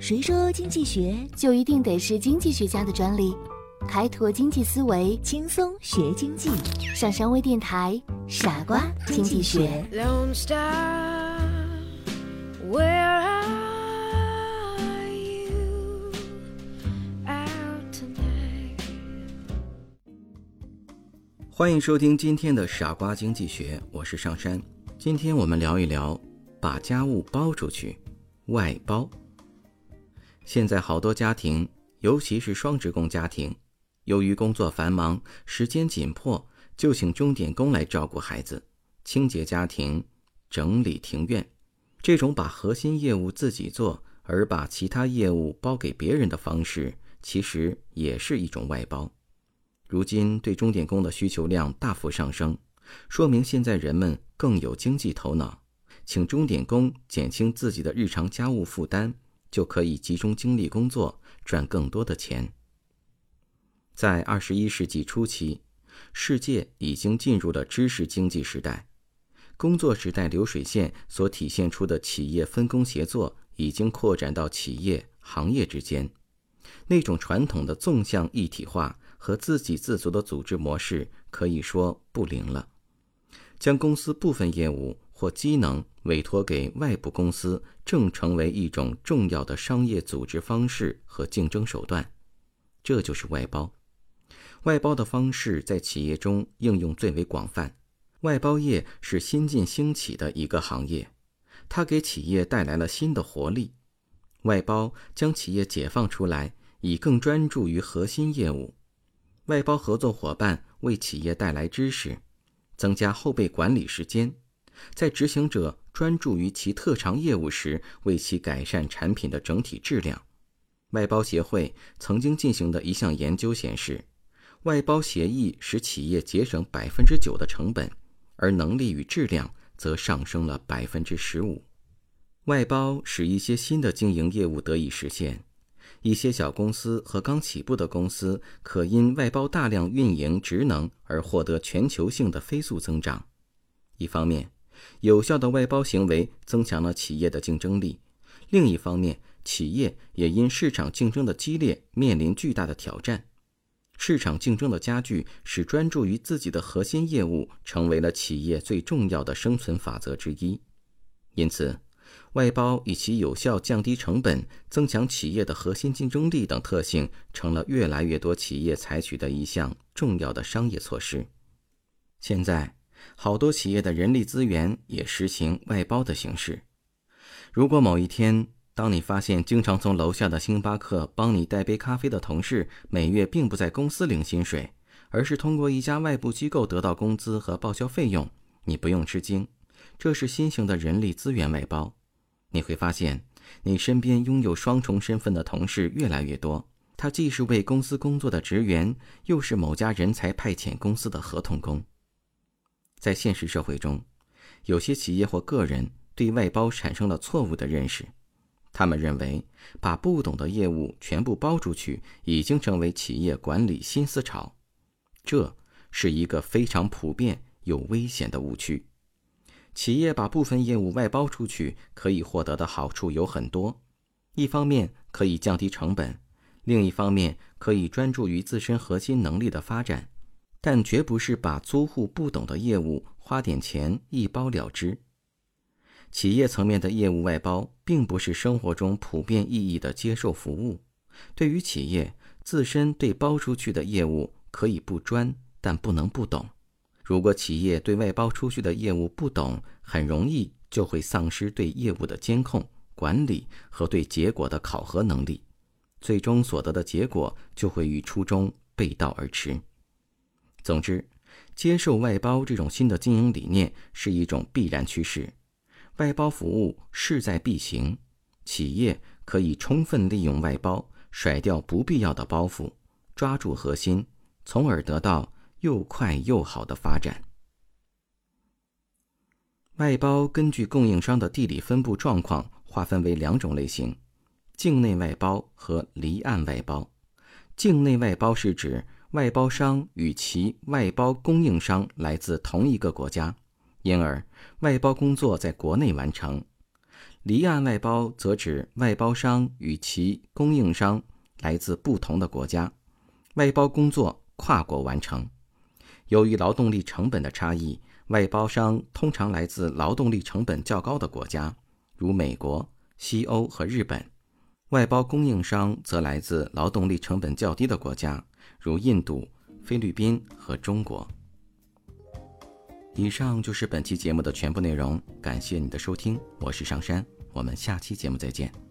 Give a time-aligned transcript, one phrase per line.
[0.00, 3.36] 谁说经济学就一定得是经济学家的专利？
[3.88, 6.50] 开拓经济思维，轻松学经济。
[6.94, 9.84] 上山微电台，傻瓜经济学。
[12.70, 12.80] Where
[14.76, 16.12] are you
[17.26, 18.78] out tonight?
[21.50, 24.62] 欢迎收听今天的傻瓜经济学，我是上山。
[24.96, 26.16] 今天我们聊一聊
[26.60, 27.98] 把家务包出去，
[28.46, 29.10] 外包。
[30.48, 31.68] 现在好多家庭，
[32.00, 33.54] 尤其是双职工家庭，
[34.04, 38.62] 由于工作繁忙、时间紧迫，就请钟点工来照顾孩子、
[39.04, 40.02] 清洁家庭、
[40.48, 41.46] 整理庭院。
[42.00, 49.12] 这种把核心业务自己做，而把其他业务包给别人的方式，其实也是一种外包。
[49.86, 52.56] 如今对钟点工的需求量大幅上升，
[53.10, 55.60] 说明现在人们更有经济头脑，
[56.06, 59.12] 请钟点工减轻自己的日常家务负担。
[59.50, 62.52] 就可以集中精力工作，赚更多的钱。
[63.94, 65.62] 在二十一世纪初期，
[66.12, 68.88] 世界已经进入了知识经济时代，
[69.56, 76.10] 工作时代流水线所体现出的企业分工协作，已经扩展到企业、行业之间。
[76.86, 82.68] 那种传统的纵向一体化和自给自足的组织模式，可以说不灵了。
[83.58, 84.98] 将公司部分业务。
[85.18, 92.12] 或机能委托给外部公司，正成为一种重要的商业组织方式和竞争手段。
[92.82, 93.72] 这就是外包。
[94.62, 97.76] 外包的方式在企业中应用最为广泛。
[98.22, 101.12] 外包业是新近兴起的一个行业，
[101.68, 103.74] 它给企业带来了新的活力。
[104.42, 108.74] 外包将企业解放出来，以更专注于核心业务。
[109.46, 112.18] 外包合作伙伴为企业带来知识，
[112.76, 114.34] 增加后备管理时间。
[114.94, 120.22] 在执行者专注于其特长业务时，为其改善产品的整体质量。
[120.90, 124.04] 外包协会曾经进行的一项研究显示，
[124.62, 127.90] 外包协议使企业节省百分之九的成本，
[128.36, 131.62] 而能力与质量则上升了百分之十五。
[132.44, 135.44] 外包使一些新的经营业务得以实现，
[136.00, 143.26] 一些小公司和刚起步的公司可因外包大量运营职能而获得全球性的飞速增长。
[143.98, 144.50] 一方面，
[145.00, 148.00] 有效的外包行为增强了企业的竞争力，
[148.50, 153.26] 另一方面，企业也因市场竞争的激烈面临巨大的挑战。
[153.96, 160.60] 市场竞争的加剧，使专注于自己的核心业务成为了企业最重要的生存法则之一。
[161.34, 161.80] 因此，
[162.34, 171.26] 外包以其有效降低成本、增强企业的核心竞争力等特性，成了越来越多企业采取的一项重要的商业措施。
[172.20, 172.77] 现在。
[173.16, 176.62] 好多企业的人力资源也实行外包的形式。
[177.52, 184.72] 如果某一天，当你发现经常从楼下的星巴克帮你带杯咖啡的同事每月并不在公司领薪水，
[185.10, 188.30] 而是通过一家外部机构得到工资和报销费用，
[188.64, 189.48] 你不用吃惊，
[189.98, 191.96] 这是新型的人力资源外包。
[192.50, 193.24] 你会发现，
[193.62, 198.94] 你身边拥有双重身份的同事越来越多，他既是为公司工作的职员，
[199.24, 201.84] 又是某家人才派遣公司的合同工。
[202.98, 204.02] 在现实社会中，
[204.64, 208.06] 有些企业或个人对外包产生了错误的认识，
[208.72, 209.44] 他们认为
[209.80, 214.56] 把不懂的业务全部包出去已经成为企业管理新思潮，
[215.24, 215.56] 这
[215.90, 218.84] 是一个非常普遍又危险的误区。
[219.74, 223.80] 企业把部分业务外包出去可以获得的好处有很多，
[224.34, 226.18] 一方面可以降低成本，
[226.64, 230.08] 另一方面可以专注于自身核心能力的发展。
[230.60, 234.98] 但绝不是把租户不懂的业务花点钱一包了之。
[236.10, 240.80] 企业层面的业务外包，并不是生活中普遍意义的接受服务。
[241.34, 246.48] 对于企业自身对包出去的业务可以不专，但不能不懂。
[247.04, 255.42] 如果企业对外包出去的业务不懂，很容易就会丧失对业务的监控、管理和对结果的考核能力，
[256.00, 259.60] 最终所得的结果就会与初衷背道而驰。
[260.68, 261.02] 总之，
[261.54, 265.32] 接受外包这种新的经营理念是一种必然趋势，
[265.96, 267.96] 外包服务势在必行。
[268.44, 272.70] 企业可以充分利用外包，甩掉不必要的包袱，
[273.16, 274.04] 抓住核心，
[274.44, 277.24] 从而得到又快又好的发展。
[279.76, 283.96] 外包根据供应商的地理分布状况划分为两种类型：
[284.54, 286.90] 境内外包和离岸外包。
[287.56, 288.84] 境内外包是指。
[289.12, 293.34] 外包商与其外包供应商来自同一个国家，
[293.80, 294.22] 因而
[294.60, 296.44] 外包工作在国内完成。
[297.22, 301.02] 离岸外包则指外包商与其供应商
[301.40, 302.70] 来自不同的国家，
[303.36, 305.26] 外包工作跨国完成。
[306.08, 311.56] 由于劳动力成本的差异，外包商通常来自劳动力成本较高的国家，
[311.96, 314.02] 如美国、西欧和日本；
[314.68, 318.22] 外包供应商则来自劳动力成本较低的国家，
[318.58, 319.26] 如印度、
[319.62, 321.06] 菲律宾和中国。
[322.94, 328.67] 以上就是本期节目的全部内容，感谢你的收听，我是上山，我们下期节目再见。